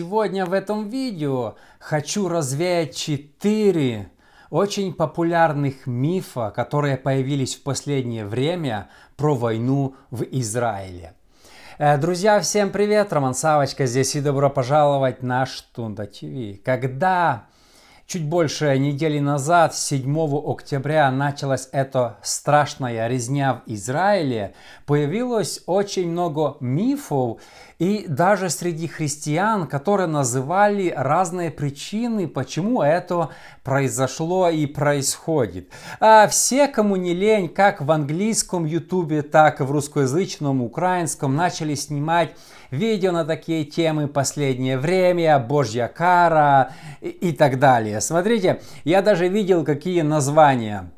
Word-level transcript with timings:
Сегодня 0.00 0.46
в 0.46 0.54
этом 0.54 0.88
видео 0.88 1.56
хочу 1.78 2.26
развеять 2.26 2.96
четыре 2.96 4.10
очень 4.48 4.94
популярных 4.94 5.86
мифа, 5.86 6.50
которые 6.56 6.96
появились 6.96 7.54
в 7.54 7.62
последнее 7.62 8.24
время 8.24 8.88
про 9.18 9.34
войну 9.34 9.96
в 10.10 10.22
Израиле. 10.22 11.12
Э, 11.76 11.98
друзья, 11.98 12.40
всем 12.40 12.70
привет! 12.70 13.12
Роман 13.12 13.34
Савочка 13.34 13.84
здесь 13.84 14.16
и 14.16 14.22
добро 14.22 14.48
пожаловать 14.48 15.22
на 15.22 15.44
Штунда 15.44 16.06
ТВ. 16.06 16.62
Когда 16.64 17.44
Чуть 18.12 18.24
больше 18.24 18.76
недели 18.76 19.20
назад, 19.20 19.72
7 19.72 20.18
октября, 20.44 21.12
началась 21.12 21.68
эта 21.70 22.18
страшная 22.24 23.06
резня 23.06 23.62
в 23.64 23.70
Израиле. 23.70 24.52
Появилось 24.84 25.62
очень 25.66 26.10
много 26.10 26.56
мифов, 26.58 27.40
и 27.78 28.06
даже 28.08 28.50
среди 28.50 28.88
христиан, 28.88 29.68
которые 29.68 30.08
называли 30.08 30.92
разные 30.96 31.52
причины, 31.52 32.26
почему 32.26 32.82
это 32.82 33.28
произошло 33.62 34.48
и 34.48 34.66
происходит. 34.66 35.70
А 36.00 36.26
все, 36.26 36.66
кому 36.66 36.96
не 36.96 37.14
лень, 37.14 37.48
как 37.48 37.80
в 37.80 37.92
английском 37.92 38.64
ютубе, 38.64 39.22
так 39.22 39.60
и 39.60 39.62
в 39.62 39.70
русскоязычном, 39.70 40.62
украинском, 40.62 41.36
начали 41.36 41.76
снимать 41.76 42.34
видео 42.70 43.12
на 43.12 43.24
такие 43.24 43.64
темы 43.64 44.08
последнее 44.08 44.78
время, 44.78 45.38
Божья 45.38 45.88
кара 45.88 46.72
и, 47.00 47.08
и 47.08 47.32
так 47.32 47.58
далее. 47.58 48.00
Смотрите, 48.00 48.60
я 48.84 49.02
даже 49.02 49.28
видел, 49.28 49.64
какие 49.64 50.02
названия 50.02 50.90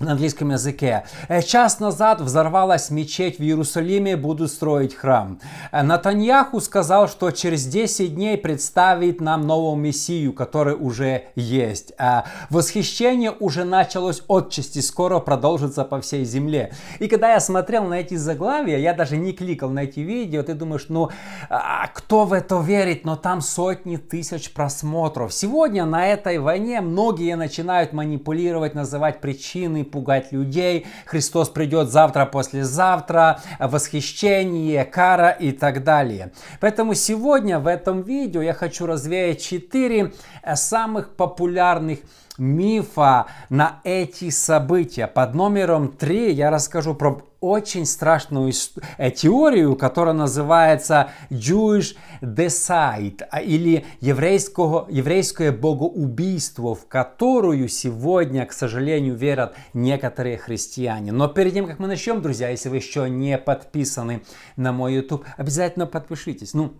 на 0.00 0.12
английском 0.12 0.50
языке. 0.50 1.04
Э, 1.28 1.42
час 1.42 1.80
назад 1.80 2.20
взорвалась 2.20 2.90
мечеть 2.90 3.38
в 3.38 3.42
Иерусалиме, 3.42 4.16
будут 4.16 4.52
строить 4.52 4.94
храм. 4.94 5.40
Э, 5.72 5.82
Натаньяху 5.82 6.60
сказал, 6.60 7.08
что 7.08 7.32
через 7.32 7.66
10 7.66 8.14
дней 8.14 8.38
представит 8.38 9.20
нам 9.20 9.46
нового 9.46 9.74
Мессию, 9.74 10.32
который 10.32 10.76
уже 10.76 11.24
есть. 11.34 11.92
А 11.98 12.26
восхищение 12.48 13.32
уже 13.32 13.64
началось 13.64 14.22
отчасти, 14.28 14.78
скоро 14.78 15.18
продолжится 15.18 15.84
по 15.84 16.00
всей 16.00 16.24
земле. 16.24 16.72
И 17.00 17.08
когда 17.08 17.32
я 17.32 17.40
смотрел 17.40 17.82
на 17.82 17.94
эти 17.94 18.14
заглавия, 18.14 18.78
я 18.78 18.94
даже 18.94 19.16
не 19.16 19.32
кликал 19.32 19.70
на 19.70 19.80
эти 19.80 20.00
видео, 20.00 20.44
ты 20.44 20.54
думаешь, 20.54 20.86
ну, 20.88 21.10
а 21.50 21.88
кто 21.88 22.24
в 22.24 22.32
это 22.32 22.60
верит? 22.60 23.04
Но 23.04 23.16
там 23.16 23.40
сотни 23.40 23.96
тысяч 23.96 24.52
просмотров. 24.52 25.34
Сегодня 25.34 25.84
на 25.84 26.06
этой 26.06 26.38
войне 26.38 26.80
многие 26.80 27.34
начинают 27.34 27.92
манипулировать, 27.92 28.76
называть 28.76 29.20
причины, 29.20 29.87
пугать 29.90 30.32
людей. 30.32 30.86
Христос 31.06 31.48
придет 31.48 31.90
завтра, 31.90 32.26
послезавтра, 32.26 33.40
восхищение, 33.58 34.84
кара 34.84 35.30
и 35.30 35.52
так 35.52 35.84
далее. 35.84 36.32
Поэтому 36.60 36.94
сегодня 36.94 37.58
в 37.58 37.66
этом 37.66 38.02
видео 38.02 38.42
я 38.42 38.54
хочу 38.54 38.86
развеять 38.86 39.42
четыре 39.42 40.12
э, 40.42 40.56
самых 40.56 41.16
популярных 41.16 42.00
мифа 42.38 43.26
на 43.48 43.80
эти 43.84 44.30
события. 44.30 45.06
Под 45.06 45.34
номером 45.34 45.88
3 45.88 46.32
я 46.32 46.50
расскажу 46.50 46.94
про 46.94 47.22
очень 47.40 47.86
страшную 47.86 48.52
э, 48.96 49.10
теорию, 49.10 49.76
которая 49.76 50.14
называется 50.14 51.10
Jewish 51.30 51.96
Decide, 52.20 53.22
а, 53.30 53.40
или 53.40 53.86
еврейского, 54.00 54.86
еврейское 54.90 55.52
богоубийство, 55.52 56.74
в 56.74 56.88
которую 56.88 57.68
сегодня, 57.68 58.44
к 58.44 58.52
сожалению, 58.52 59.14
верят 59.14 59.54
некоторые 59.72 60.36
христиане. 60.36 61.12
Но 61.12 61.28
перед 61.28 61.54
тем, 61.54 61.66
как 61.66 61.78
мы 61.78 61.86
начнем, 61.86 62.22
друзья, 62.22 62.48
если 62.48 62.68
вы 62.68 62.76
еще 62.76 63.08
не 63.08 63.38
подписаны 63.38 64.22
на 64.56 64.72
мой 64.72 64.94
YouTube, 64.94 65.24
обязательно 65.36 65.86
подпишитесь. 65.86 66.54
Ну, 66.54 66.74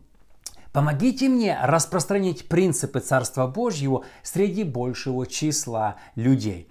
Помогите 0.79 1.29
мне 1.29 1.59
распространить 1.61 2.47
принципы 2.47 3.01
Царства 3.01 3.49
Божьего 3.49 4.05
среди 4.23 4.63
большего 4.63 5.27
числа 5.27 5.97
людей. 6.15 6.69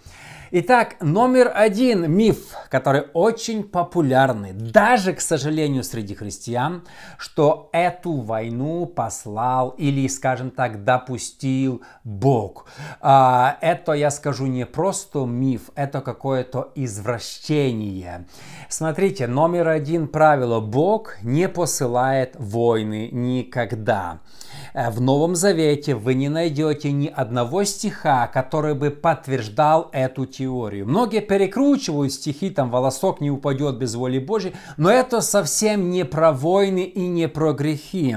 Итак, 0.50 0.96
номер 1.02 1.52
один 1.54 2.10
миф, 2.10 2.56
который 2.70 3.08
очень 3.14 3.64
популярный, 3.64 4.54
даже, 4.54 5.12
к 5.12 5.20
сожалению, 5.20 5.84
среди 5.84 6.16
христиан, 6.16 6.86
что 7.18 7.70
эту 7.74 8.14
войну 8.22 8.86
послал 8.86 9.72
или, 9.72 10.08
скажем 10.08 10.52
так, 10.52 10.86
допустил 10.86 11.82
Бог. 12.06 12.66
А, 13.02 13.58
это, 13.60 13.92
я 13.92 14.10
скажу, 14.10 14.46
не 14.46 14.66
просто 14.66 15.26
миф, 15.26 15.70
это 15.76 16.00
какое-то 16.00 16.72
извращение. 16.76 18.26
Смотрите, 18.70 19.28
номер 19.28 19.68
один 19.68 20.08
правило. 20.08 20.62
Бог 20.62 21.18
не 21.24 21.50
посылает 21.50 22.36
войны 22.38 23.10
никогда. 23.12 24.20
Э, 24.74 24.90
в 24.90 25.02
Новом 25.02 25.36
Завете 25.36 25.96
вы 25.96 26.14
не 26.14 26.30
найдете 26.30 26.92
ни 26.92 27.08
одного 27.08 27.64
стиха, 27.64 28.28
который 28.28 28.76
бы 28.76 28.92
подтверждал 28.92 29.90
эту 29.92 30.26
теорию. 30.26 30.37
Многие 30.46 31.22
перекручивают 31.22 32.14
стихи, 32.14 32.50
там 32.50 32.70
волосок 32.70 33.22
не 33.22 33.32
упадет 33.32 33.78
без 33.78 33.96
воли 33.96 34.20
Божьей, 34.20 34.54
но 34.78 34.90
это 34.90 35.22
совсем 35.22 35.90
не 35.90 36.06
про 36.06 36.32
войны 36.32 36.84
и 36.84 37.08
не 37.08 37.28
про 37.28 37.54
грехи. 37.54 38.16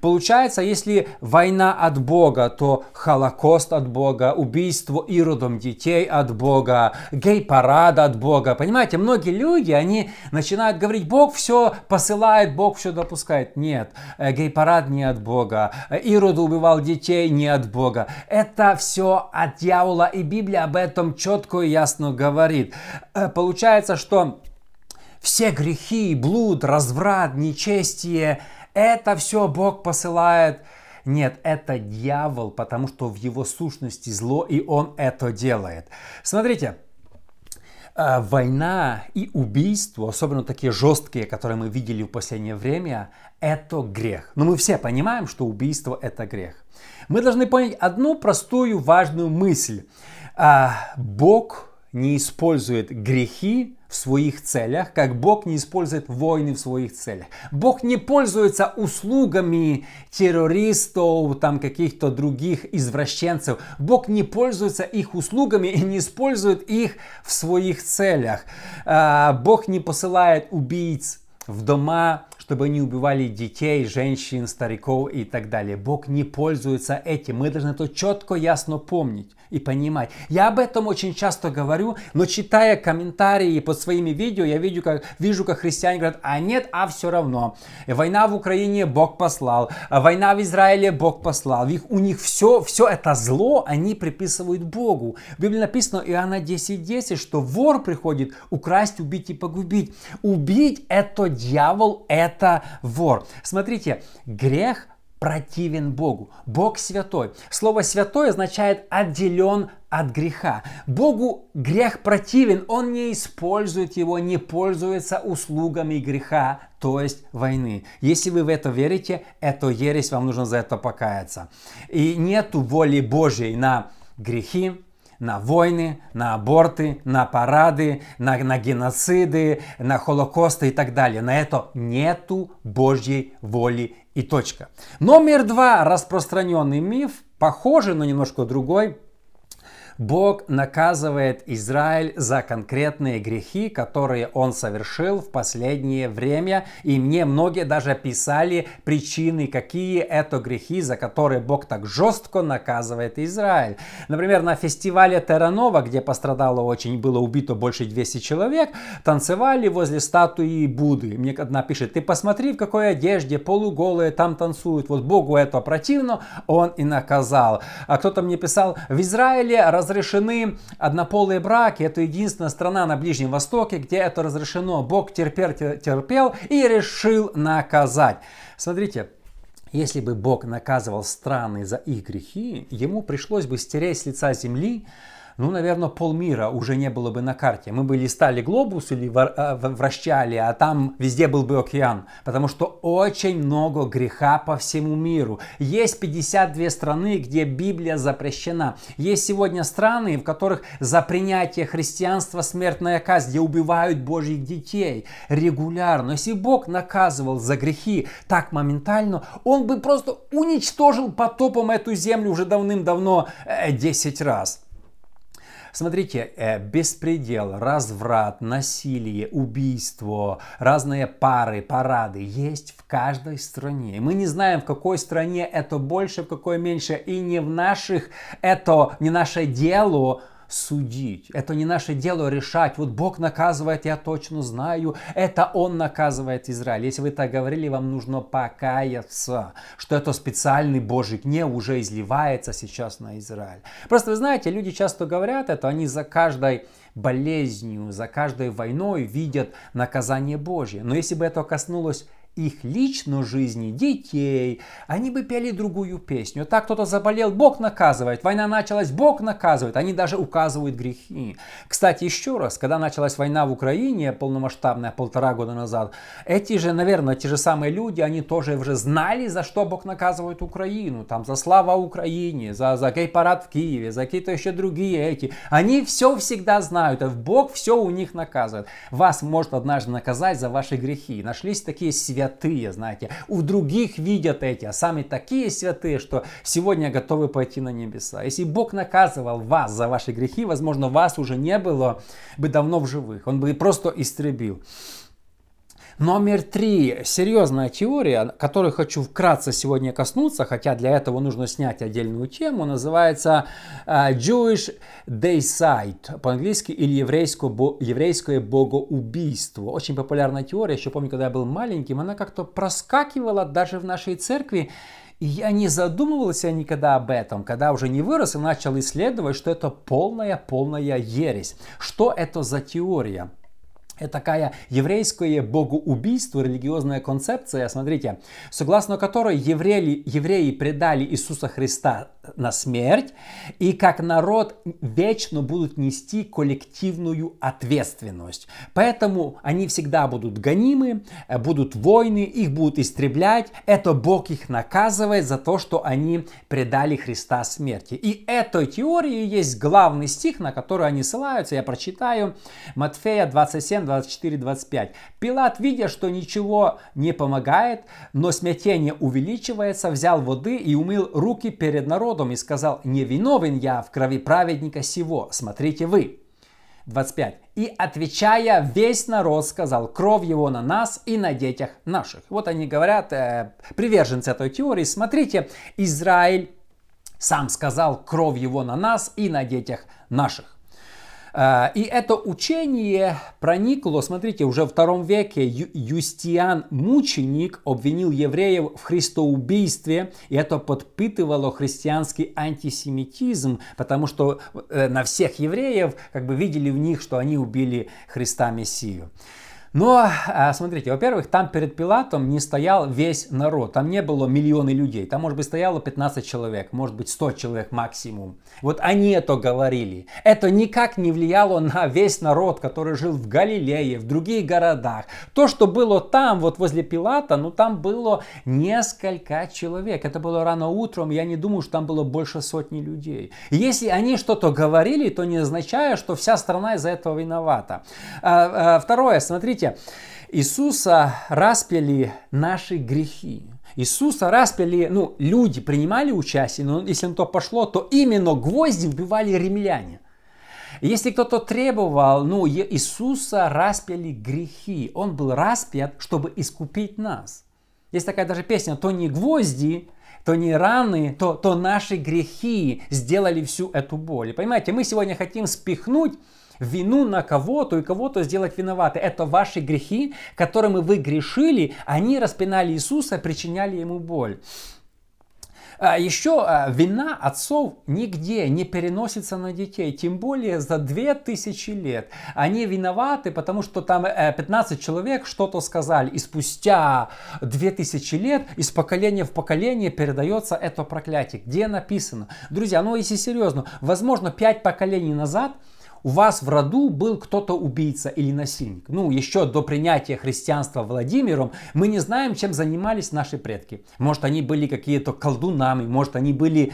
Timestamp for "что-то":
424.16-424.50, 475.26-475.62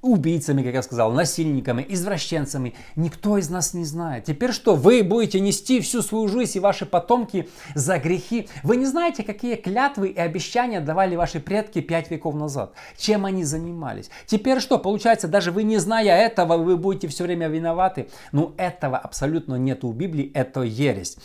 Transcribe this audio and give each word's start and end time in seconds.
убийцами, 0.00 0.62
как 0.62 0.74
я 0.74 0.82
сказал, 0.82 1.12
насильниками, 1.12 1.84
извращенцами. 1.88 2.74
Никто 2.96 3.38
из 3.38 3.50
нас 3.50 3.74
не 3.74 3.84
знает. 3.84 4.24
Теперь 4.24 4.52
что? 4.52 4.74
Вы 4.74 5.02
будете 5.02 5.40
нести 5.40 5.80
всю 5.80 6.02
свою 6.02 6.28
жизнь 6.28 6.58
и 6.58 6.60
ваши 6.60 6.86
потомки 6.86 7.48
за 7.74 7.98
грехи. 7.98 8.48
Вы 8.62 8.76
не 8.76 8.86
знаете, 8.86 9.22
какие 9.22 9.56
клятвы 9.56 10.08
и 10.08 10.18
обещания 10.18 10.80
давали 10.80 11.16
ваши 11.16 11.40
предки 11.40 11.80
пять 11.80 12.10
веков 12.10 12.34
назад. 12.34 12.72
Чем 12.96 13.24
они 13.24 13.44
занимались. 13.44 14.10
Теперь 14.26 14.60
что? 14.60 14.78
Получается, 14.78 15.28
даже 15.28 15.52
вы 15.52 15.62
не 15.62 15.78
зная 15.78 16.16
этого, 16.16 16.56
вы 16.56 16.76
будете 16.76 17.08
все 17.08 17.24
время 17.24 17.48
виноваты. 17.48 18.08
Ну, 18.32 18.54
этого 18.56 18.96
абсолютно 18.98 19.56
нет 19.56 19.84
у 19.84 19.92
Библии. 19.92 20.30
Это 20.34 20.62
ересь. 20.62 21.16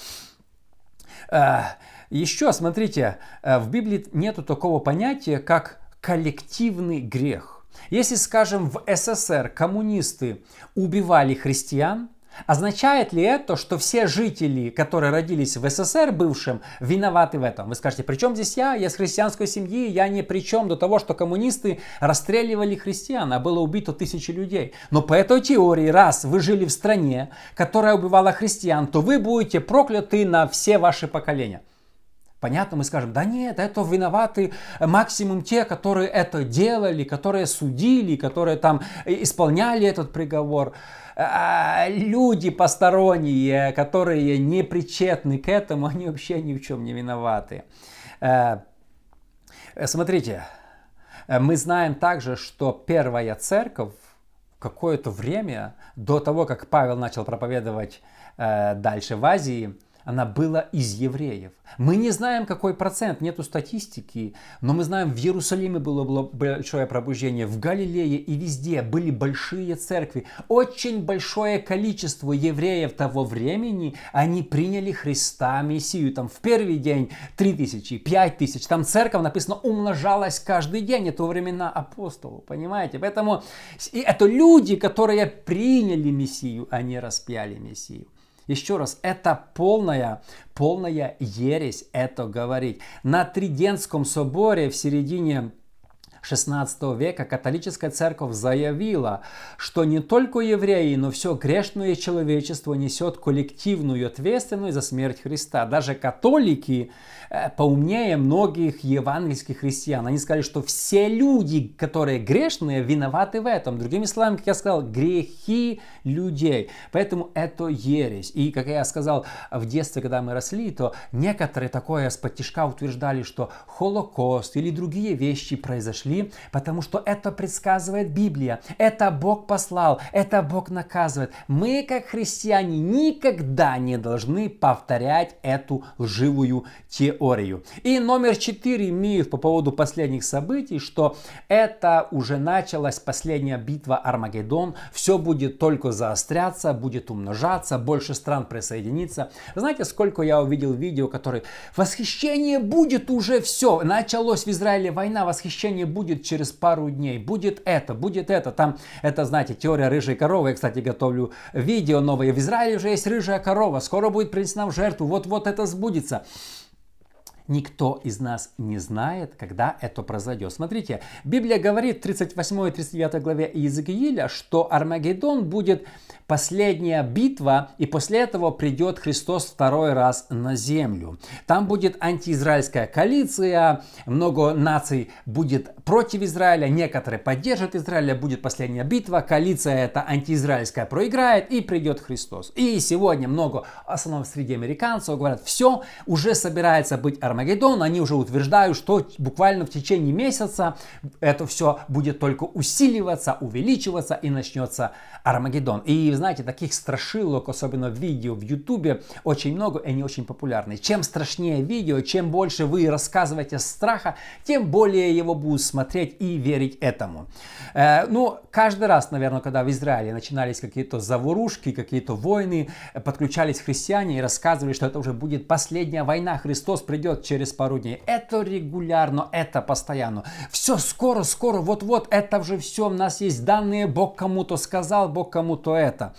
Э, 1.32 1.62
Еще, 2.10 2.52
смотрите, 2.54 3.20
э, 3.42 3.60
в 3.60 3.70
Библии 3.70 4.06
нету 4.14 4.44
такого 4.44 4.80
понятия, 4.80 5.40
как 5.40 5.80
коллективный 6.02 7.02
грех. 7.02 7.59
Если, 7.90 8.16
скажем, 8.16 8.70
в 8.70 8.84
СССР 8.88 9.50
коммунисты 9.50 10.42
убивали 10.76 11.34
христиан, 11.34 12.10
Означает 12.46 13.14
ли 13.14 13.24
это, 13.24 13.56
что 13.56 13.78
все 13.78 14.08
жители, 14.08 14.70
которые 14.70 15.12
родились 15.12 15.58
в 15.58 15.70
СССР 15.70 16.12
бывшем, 16.12 16.62
виноваты 16.80 17.40
в 17.40 17.44
этом? 17.44 17.70
Вы 17.70 17.76
скажете, 17.76 18.04
при 18.04 18.16
чем 18.16 18.36
здесь 18.36 18.58
я? 18.58 18.74
Я 18.74 18.90
с 18.90 18.96
христианской 18.96 19.48
семьи, 19.48 19.90
я 19.90 20.08
ни 20.08 20.22
при 20.22 20.40
чем 20.40 20.68
до 20.68 20.76
того, 20.76 21.00
что 21.00 21.14
коммунисты 21.14 21.80
расстреливали 22.00 22.76
христиан, 22.76 23.32
а 23.34 23.40
было 23.40 23.60
убито 23.60 23.94
тысячи 23.94 24.32
людей. 24.32 24.74
Но 24.92 25.02
по 25.02 25.14
этой 25.14 25.42
теории, 25.42 25.90
раз 25.90 26.24
вы 26.24 26.40
жили 26.40 26.66
в 26.66 26.72
стране, 26.72 27.30
которая 27.56 27.96
убивала 27.96 28.32
христиан, 28.32 28.88
то 28.88 29.02
вы 29.02 29.20
будете 29.20 29.60
прокляты 29.60 30.26
на 30.26 30.48
все 30.48 30.78
ваши 30.78 31.08
поколения. 31.08 31.62
Понятно, 32.40 32.78
мы 32.78 32.86
скажем, 32.86 33.12
да 33.12 33.26
нет, 33.26 33.60
это 33.60 33.82
виноваты 33.82 34.54
максимум 34.80 35.44
те, 35.44 35.66
которые 35.66 36.08
это 36.08 36.46
делали, 36.46 37.04
которые 37.04 37.46
судили, 37.46 38.16
которые 38.16 38.56
там 38.56 38.82
исполняли 39.06 39.86
этот 39.86 40.14
приговор. 40.14 40.74
А, 41.18 41.88
люди 41.90 42.50
посторонние, 42.50 43.74
которые 43.74 44.38
не 44.38 44.64
причетны 44.64 45.38
к 45.38 45.50
этому, 45.50 45.88
они 45.88 46.08
вообще 46.08 46.42
ни 46.42 46.54
в 46.54 46.62
чем 46.62 46.86
не 46.86 46.94
виноваты. 46.94 47.64
Э, 48.22 48.60
смотрите, 49.84 50.44
мы 51.28 51.58
знаем 51.58 51.94
также, 51.94 52.38
что 52.38 52.72
первая 52.72 53.36
церковь 53.36 53.92
какое-то 54.60 55.10
время 55.10 55.76
до 55.98 56.22
того, 56.22 56.46
как 56.46 56.68
Павел 56.68 56.96
начал 56.96 57.26
проповедовать 57.26 58.02
э, 58.38 58.76
дальше 58.76 59.18
в 59.18 59.26
Азии, 59.26 59.76
она 60.10 60.26
была 60.26 60.62
из 60.62 60.96
евреев. 60.96 61.52
Мы 61.78 61.96
не 61.96 62.10
знаем, 62.10 62.48
какой 62.48 62.74
процент, 62.74 63.22
нету 63.22 63.44
статистики, 63.44 64.34
но 64.60 64.74
мы 64.74 64.84
знаем, 64.84 65.12
в 65.12 65.18
Иерусалиме 65.18 65.78
было 65.78 66.24
большое 66.24 66.88
пробуждение, 66.88 67.46
в 67.46 67.60
Галилее 67.60 68.18
и 68.18 68.36
везде 68.36 68.82
были 68.82 69.12
большие 69.12 69.76
церкви. 69.76 70.26
Очень 70.48 71.04
большое 71.04 71.60
количество 71.60 72.32
евреев 72.32 72.94
того 72.94 73.24
времени, 73.24 73.94
они 74.12 74.42
приняли 74.42 74.92
Христа 74.92 75.62
Мессию. 75.62 76.12
Там 76.12 76.28
в 76.28 76.40
первый 76.42 76.80
день 76.80 77.12
3 77.38 77.54
тысячи, 77.54 78.00
5 78.00 78.38
тысяч. 78.40 78.66
Там 78.66 78.86
церковь, 78.86 79.22
написано, 79.22 79.58
умножалась 79.58 80.40
каждый 80.40 80.82
день. 80.82 81.08
Это 81.08 81.24
времена 81.24 81.70
апостолов, 81.70 82.46
понимаете? 82.46 82.98
Поэтому 82.98 83.44
и 83.92 84.00
это 84.00 84.26
люди, 84.26 84.76
которые 84.76 85.28
приняли 85.28 86.10
Мессию, 86.10 86.68
а 86.72 86.82
не 86.82 87.00
распяли 87.00 87.60
Мессию. 87.60 88.08
Еще 88.50 88.78
раз, 88.78 88.98
это 89.04 89.46
полная, 89.54 90.24
полная 90.56 91.16
ересь 91.20 91.86
это 91.92 92.26
говорить. 92.26 92.80
На 93.04 93.24
Триденском 93.24 94.06
соборе 94.06 94.72
в 94.72 94.76
середине 94.76 95.52
16 96.22 96.82
века 96.98 97.26
католическая 97.26 97.90
церковь 97.90 98.34
заявила, 98.34 99.22
что 99.58 99.84
не 99.86 100.00
только 100.00 100.40
евреи, 100.40 100.96
но 100.96 101.12
все 101.12 101.36
грешное 101.36 101.96
человечество 101.96 102.74
несет 102.74 103.18
коллективную 103.18 104.08
ответственность 104.08 104.74
за 104.74 104.82
смерть 104.82 105.22
Христа. 105.22 105.66
Даже 105.66 105.96
католики 105.96 106.92
э, 107.30 107.50
поумнее 107.50 108.18
многих 108.18 108.84
евангельских 108.84 109.60
христиан. 109.60 110.08
Они 110.08 110.18
сказали, 110.18 110.42
что 110.42 110.62
все 110.62 111.08
люди, 111.08 111.68
которые 111.78 112.20
грешные, 112.20 112.82
виноваты 112.82 113.42
в 113.42 113.48
этом. 113.48 113.78
Другими 113.78 114.06
словами, 114.06 114.38
как 114.38 114.48
я 114.48 114.54
сказал, 114.54 114.82
грехи 114.82 115.82
людей. 116.04 116.70
Поэтому 116.92 117.32
это 117.34 117.68
ересь. 117.68 118.32
И, 118.34 118.52
как 118.52 118.68
я 118.68 118.84
сказал, 118.86 119.26
в 119.52 119.66
детстве, 119.66 120.02
когда 120.02 120.22
мы 120.22 120.34
росли, 120.34 120.72
то 120.72 120.94
некоторые 121.12 121.70
такое 121.70 122.10
с 122.10 122.18
утверждали, 122.70 123.24
что 123.24 123.50
Холокост 123.68 124.56
или 124.56 124.70
другие 124.70 125.14
вещи 125.14 125.56
произошли 125.56 126.09
пришли, 126.10 126.32
потому 126.52 126.82
что 126.82 127.02
это 127.06 127.32
предсказывает 127.32 128.12
Библия. 128.12 128.60
Это 128.78 129.12
Бог 129.12 129.48
послал, 129.48 130.02
это 130.12 130.42
Бог 130.42 130.70
наказывает. 130.70 131.32
Мы, 131.48 131.86
как 131.88 132.08
христиане, 132.08 132.80
никогда 132.80 133.78
не 133.78 133.98
должны 133.98 134.50
повторять 134.50 135.36
эту 135.42 135.84
лживую 135.98 136.66
теорию. 136.88 137.64
И 137.84 138.00
номер 138.00 138.36
четыре 138.36 138.92
миф 138.92 139.30
по 139.30 139.38
поводу 139.38 139.72
последних 139.72 140.24
событий, 140.24 140.80
что 140.80 141.16
это 141.48 142.08
уже 142.12 142.38
началась 142.38 143.00
последняя 143.00 143.58
битва 143.58 143.98
Армагеддон, 143.98 144.76
все 144.94 145.18
будет 145.18 145.60
только 145.60 145.92
заостряться, 145.92 146.74
будет 146.74 147.12
умножаться, 147.12 147.78
больше 147.78 148.14
стран 148.14 148.46
присоединится. 148.46 149.32
Знаете, 149.56 149.86
сколько 149.86 150.22
я 150.24 150.42
увидел 150.42 150.74
видео, 150.74 151.08
которые 151.08 151.44
восхищение 151.76 152.60
будет 152.60 153.10
уже 153.10 153.42
все, 153.42 153.82
началось 153.84 154.46
в 154.46 154.50
Израиле 154.50 154.92
война, 154.92 155.26
восхищение 155.26 155.86
будет 155.86 155.99
будет 156.00 156.24
через 156.24 156.54
пару 156.54 156.90
дней, 156.90 157.18
будет 157.18 157.62
это, 157.66 157.94
будет 157.94 158.30
это. 158.30 158.54
Там, 158.54 158.78
это, 159.02 159.26
знаете, 159.26 159.54
теория 159.54 159.90
рыжей 159.90 160.16
коровы. 160.16 160.50
Я, 160.50 160.56
кстати, 160.56 160.80
готовлю 160.80 161.34
видео 161.52 162.00
новое. 162.00 162.32
В 162.32 162.38
Израиле 162.38 162.78
уже 162.78 162.90
есть 162.90 163.06
рыжая 163.06 163.40
корова, 163.40 163.82
скоро 163.82 164.10
будет 164.10 164.32
принесена 164.32 164.66
в 164.66 164.74
жертву, 164.74 165.08
вот-вот 165.08 165.46
это 165.46 165.66
сбудется. 165.66 166.26
Никто 167.50 168.00
из 168.04 168.20
нас 168.20 168.54
не 168.60 168.78
знает, 168.78 169.34
когда 169.36 169.76
это 169.82 170.04
произойдет. 170.04 170.54
Смотрите, 170.54 171.02
Библия 171.24 171.60
говорит 171.60 171.98
в 171.98 172.02
38 172.02 172.68
и 172.68 172.72
39 172.72 173.24
главе 173.24 173.52
Иезекииля, 173.52 174.28
что 174.30 174.72
Армагеддон 174.72 175.50
будет 175.50 175.88
последняя 176.28 177.02
битва, 177.02 177.72
и 177.80 177.88
после 177.88 178.20
этого 178.20 178.52
придет 178.52 179.00
Христос 179.00 179.48
второй 179.48 179.94
раз 179.94 180.28
на 180.30 180.56
землю. 180.56 181.18
Там 181.48 181.68
будет 181.68 181.98
антиизраильская 182.00 182.86
коалиция, 182.86 183.84
много 184.06 184.54
наций 184.54 185.10
будет 185.26 185.74
против 185.84 186.22
Израиля, 186.22 186.68
некоторые 186.68 187.20
поддержат 187.20 187.74
Израиля, 187.74 188.14
будет 188.14 188.44
последняя 188.44 188.84
битва, 188.84 189.22
коалиция 189.22 189.86
эта 189.86 190.06
антиизраильская 190.08 190.86
проиграет, 190.86 191.52
и 191.52 191.62
придет 191.62 192.00
Христос. 192.00 192.54
И 192.56 192.80
сегодня 192.80 193.28
много, 193.28 193.66
в 193.88 193.90
основном 193.90 194.24
среди 194.24 194.54
американцев, 194.54 195.18
говорят, 195.18 195.42
все, 195.44 195.82
уже 196.06 196.36
собирается 196.36 196.96
быть 196.96 197.18
Армагеддон, 197.24 197.39
они 197.82 198.02
уже 198.02 198.16
утверждают, 198.16 198.78
что 198.78 199.08
буквально 199.18 199.66
в 199.66 199.70
течение 199.70 200.14
месяца 200.14 200.78
это 201.20 201.46
все 201.46 201.80
будет 201.88 202.20
только 202.20 202.44
усиливаться, 202.44 203.38
увеличиваться, 203.40 204.16
и 204.16 204.30
начнется 204.30 204.92
Армагеддон. 205.24 205.82
И 205.86 206.12
знаете, 206.14 206.44
таких 206.44 206.74
страшилок, 206.74 207.50
особенно 207.50 207.90
в 207.90 207.98
видео 207.98 208.34
в 208.34 208.42
Ютубе, 208.42 209.02
очень 209.24 209.56
много, 209.56 209.80
и 209.80 209.90
они 209.90 210.04
очень 210.04 210.26
популярны. 210.26 210.78
Чем 210.78 211.04
страшнее 211.04 211.62
видео, 211.62 212.02
чем 212.02 212.32
больше 212.32 212.66
вы 212.66 212.90
рассказываете 212.90 213.60
страха, 213.60 214.16
тем 214.44 214.70
более 214.72 215.16
его 215.16 215.36
будут 215.36 215.62
смотреть 215.62 216.16
и 216.20 216.38
верить 216.38 216.78
этому. 216.82 217.28
Э, 217.74 218.06
ну, 218.08 218.40
каждый 218.52 218.88
раз, 218.88 219.12
наверное, 219.12 219.42
когда 219.42 219.64
в 219.64 219.70
Израиле 219.70 220.14
начинались 220.14 220.60
какие-то 220.60 221.00
заворушки, 221.00 221.72
какие-то 221.72 222.16
войны, 222.16 222.70
подключались 223.04 223.60
христиане 223.60 224.18
и 224.18 224.22
рассказывали, 224.22 224.74
что 224.74 224.86
это 224.86 225.00
уже 225.00 225.14
будет 225.14 225.48
последняя 225.48 226.04
война, 226.04 226.38
Христос 226.38 226.82
придет 226.82 227.24
через 227.30 227.54
пару 227.54 227.78
дней. 227.78 228.02
Это 228.08 228.42
регулярно, 228.42 229.30
это 229.32 229.62
постоянно. 229.62 230.24
Все 230.50 230.78
скоро, 230.78 231.22
скоро, 231.22 231.60
вот-вот, 231.62 232.08
это 232.10 232.40
уже 232.40 232.58
все, 232.58 232.88
у 232.88 232.90
нас 232.90 233.22
есть 233.22 233.46
данные, 233.46 233.86
Бог 233.86 234.16
кому-то 234.16 234.58
сказал, 234.58 235.10
Бог 235.10 235.32
кому-то 235.32 235.76
это. 235.76 236.16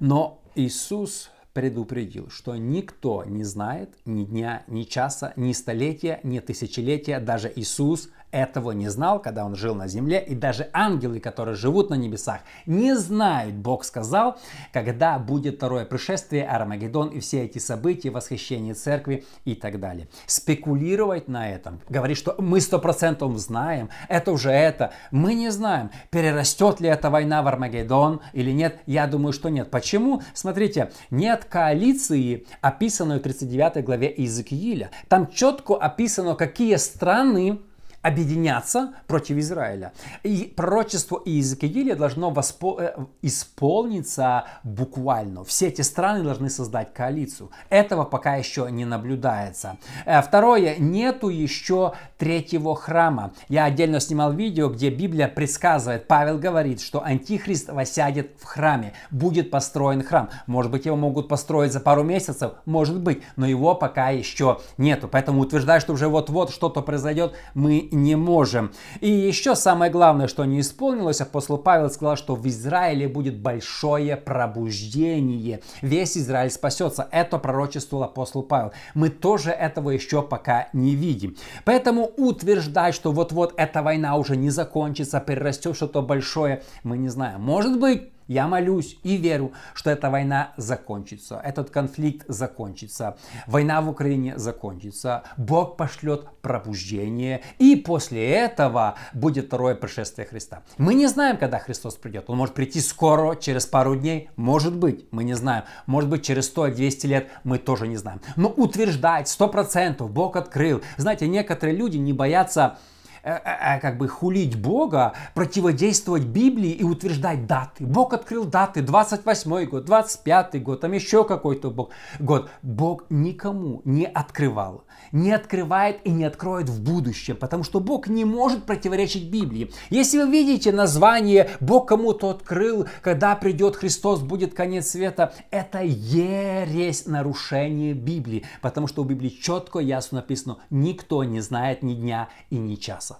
Но 0.00 0.42
Иисус 0.54 1.30
предупредил, 1.54 2.28
что 2.28 2.56
никто 2.56 3.24
не 3.24 3.42
знает 3.42 3.96
ни 4.04 4.24
дня, 4.24 4.64
ни 4.66 4.82
часа, 4.82 5.32
ни 5.36 5.52
столетия, 5.52 6.20
ни 6.24 6.40
тысячелетия, 6.40 7.18
даже 7.18 7.50
Иисус 7.56 8.10
этого 8.34 8.72
не 8.72 8.88
знал, 8.88 9.22
когда 9.22 9.44
он 9.44 9.54
жил 9.54 9.74
на 9.76 9.86
земле, 9.86 10.18
и 10.18 10.34
даже 10.34 10.68
ангелы, 10.72 11.20
которые 11.20 11.54
живут 11.54 11.90
на 11.90 11.94
небесах, 11.94 12.40
не 12.66 12.96
знают, 12.96 13.54
Бог 13.54 13.84
сказал, 13.84 14.38
когда 14.72 15.18
будет 15.20 15.56
второе 15.56 15.84
пришествие, 15.84 16.44
Армагеддон 16.46 17.08
и 17.10 17.20
все 17.20 17.44
эти 17.44 17.58
события, 17.58 18.10
восхищение 18.10 18.74
церкви 18.74 19.24
и 19.44 19.54
так 19.54 19.78
далее. 19.78 20.08
Спекулировать 20.26 21.28
на 21.28 21.48
этом, 21.48 21.80
говорить, 21.88 22.18
что 22.18 22.34
мы 22.38 22.60
сто 22.60 22.80
процентов 22.80 23.36
знаем, 23.38 23.88
это 24.08 24.32
уже 24.32 24.50
это, 24.50 24.92
мы 25.12 25.34
не 25.34 25.50
знаем, 25.50 25.90
перерастет 26.10 26.80
ли 26.80 26.88
эта 26.88 27.10
война 27.10 27.42
в 27.42 27.46
Армагеддон 27.46 28.20
или 28.32 28.50
нет, 28.50 28.80
я 28.86 29.06
думаю, 29.06 29.32
что 29.32 29.48
нет. 29.48 29.70
Почему? 29.70 30.22
Смотрите, 30.34 30.90
нет 31.10 31.44
коалиции, 31.44 32.46
описанной 32.60 33.20
в 33.20 33.22
39 33.22 33.84
главе 33.84 34.12
Иезекииля. 34.16 34.90
Там 35.08 35.28
четко 35.28 35.76
описано, 35.76 36.34
какие 36.34 36.76
страны 36.76 37.60
объединяться 38.04 38.92
против 39.06 39.38
Израиля. 39.38 39.94
И 40.22 40.52
пророчество 40.54 41.20
Иезекииля 41.24 41.96
должно 41.96 42.30
воспо- 42.30 42.76
э, 42.78 43.06
исполниться 43.22 44.44
буквально. 44.62 45.42
Все 45.44 45.68
эти 45.68 45.80
страны 45.80 46.22
должны 46.22 46.50
создать 46.50 46.92
коалицию. 46.92 47.50
Этого 47.70 48.04
пока 48.04 48.36
еще 48.36 48.68
не 48.70 48.84
наблюдается. 48.84 49.78
Э, 50.04 50.20
второе, 50.20 50.76
нету 50.76 51.30
еще 51.30 51.94
третьего 52.18 52.76
храма. 52.76 53.32
Я 53.48 53.64
отдельно 53.64 54.00
снимал 54.00 54.34
видео, 54.34 54.68
где 54.68 54.90
Библия 54.90 55.26
предсказывает, 55.26 56.06
Павел 56.06 56.38
говорит, 56.38 56.82
что 56.82 57.02
Антихрист 57.02 57.70
восядет 57.70 58.32
в 58.38 58.44
храме, 58.44 58.92
будет 59.10 59.50
построен 59.50 60.02
храм. 60.02 60.28
Может 60.46 60.70
быть, 60.70 60.84
его 60.84 60.96
могут 60.96 61.28
построить 61.28 61.72
за 61.72 61.80
пару 61.80 62.02
месяцев, 62.02 62.52
может 62.66 63.00
быть, 63.00 63.22
но 63.36 63.46
его 63.46 63.74
пока 63.74 64.10
еще 64.10 64.60
нету. 64.76 65.08
Поэтому 65.08 65.40
утверждать, 65.40 65.80
что 65.80 65.94
уже 65.94 66.08
вот-вот 66.08 66.50
что-то 66.50 66.82
произойдет, 66.82 67.32
мы 67.54 67.88
не 67.94 68.16
можем. 68.16 68.72
И 69.00 69.10
еще 69.10 69.54
самое 69.54 69.90
главное, 69.90 70.28
что 70.28 70.44
не 70.44 70.60
исполнилось, 70.60 71.20
апостол 71.20 71.58
Павел 71.58 71.90
сказал, 71.90 72.16
что 72.16 72.34
в 72.34 72.46
Израиле 72.48 73.08
будет 73.08 73.38
большое 73.38 74.16
пробуждение. 74.16 75.60
Весь 75.82 76.16
Израиль 76.16 76.50
спасется. 76.50 77.08
Это 77.10 77.38
пророчествовал 77.38 78.04
апостол 78.04 78.42
Павел. 78.42 78.72
Мы 78.94 79.08
тоже 79.08 79.50
этого 79.50 79.90
еще 79.90 80.22
пока 80.22 80.68
не 80.72 80.94
видим. 80.94 81.36
Поэтому 81.64 82.10
утверждать, 82.16 82.94
что 82.94 83.12
вот-вот 83.12 83.54
эта 83.56 83.82
война 83.82 84.16
уже 84.16 84.36
не 84.36 84.50
закончится, 84.50 85.20
перерастет 85.20 85.76
что-то 85.76 86.02
большое, 86.02 86.62
мы 86.82 86.98
не 86.98 87.08
знаем. 87.08 87.40
Может 87.40 87.78
быть, 87.78 88.13
я 88.26 88.46
молюсь 88.46 88.98
и 89.02 89.16
верю, 89.16 89.52
что 89.74 89.90
эта 89.90 90.10
война 90.10 90.52
закончится, 90.56 91.40
этот 91.42 91.70
конфликт 91.70 92.24
закончится, 92.28 93.16
война 93.46 93.80
в 93.80 93.88
Украине 93.88 94.38
закончится, 94.38 95.24
Бог 95.36 95.76
пошлет 95.76 96.26
пробуждение, 96.42 97.42
и 97.58 97.76
после 97.76 98.28
этого 98.28 98.96
будет 99.12 99.46
второе 99.46 99.74
пришествие 99.74 100.26
Христа. 100.26 100.62
Мы 100.78 100.94
не 100.94 101.06
знаем, 101.06 101.36
когда 101.36 101.58
Христос 101.58 101.96
придет. 101.96 102.24
Он 102.28 102.36
может 102.36 102.54
прийти 102.54 102.80
скоро, 102.80 103.34
через 103.34 103.66
пару 103.66 103.96
дней, 103.96 104.30
может 104.36 104.74
быть, 104.74 105.06
мы 105.10 105.24
не 105.24 105.34
знаем. 105.34 105.64
Может 105.86 106.10
быть, 106.10 106.24
через 106.24 106.54
100-200 106.54 107.06
лет, 107.06 107.28
мы 107.44 107.58
тоже 107.58 107.88
не 107.88 107.96
знаем. 107.96 108.20
Но 108.36 108.48
утверждать 108.48 109.26
100% 109.26 110.06
Бог 110.08 110.36
открыл. 110.36 110.82
Знаете, 110.96 111.26
некоторые 111.26 111.76
люди 111.76 111.96
не 111.96 112.12
боятся 112.12 112.78
как 113.24 113.98
бы 113.98 114.08
хулить 114.08 114.56
Бога, 114.60 115.14
противодействовать 115.34 116.24
Библии 116.24 116.70
и 116.70 116.84
утверждать 116.84 117.46
даты. 117.46 117.84
Бог 117.86 118.12
открыл 118.12 118.44
даты, 118.44 118.82
28 118.82 119.64
год, 119.64 119.84
25 119.84 120.62
год, 120.62 120.80
там 120.80 120.92
еще 120.92 121.24
какой-то 121.24 121.70
Бог, 121.70 121.90
год. 122.18 122.50
Бог 122.62 123.04
никому 123.10 123.80
не 123.84 124.04
открывал, 124.04 124.84
не 125.12 125.32
открывает 125.32 126.00
и 126.04 126.10
не 126.10 126.24
откроет 126.24 126.68
в 126.68 126.82
будущем, 126.82 127.36
потому 127.36 127.64
что 127.64 127.80
Бог 127.80 128.08
не 128.08 128.24
может 128.24 128.64
противоречить 128.64 129.30
Библии. 129.30 129.72
Если 129.90 130.18
вы 130.18 130.30
видите 130.30 130.72
название 130.72 131.50
«Бог 131.60 131.88
кому-то 131.88 132.30
открыл, 132.30 132.86
когда 133.00 133.34
придет 133.36 133.76
Христос, 133.76 134.20
будет 134.20 134.54
конец 134.54 134.88
света», 134.88 135.32
это 135.50 135.80
ересь 135.82 137.06
нарушение 137.06 137.94
Библии, 137.94 138.44
потому 138.60 138.86
что 138.86 139.02
в 139.02 139.06
Библии 139.06 139.30
четко, 139.30 139.78
ясно 139.78 140.18
написано 140.18 140.58
«Никто 140.70 141.24
не 141.24 141.40
знает 141.40 141.82
ни 141.82 141.94
дня 141.94 142.28
и 142.50 142.56
ни 142.56 142.74
часа». 142.74 143.13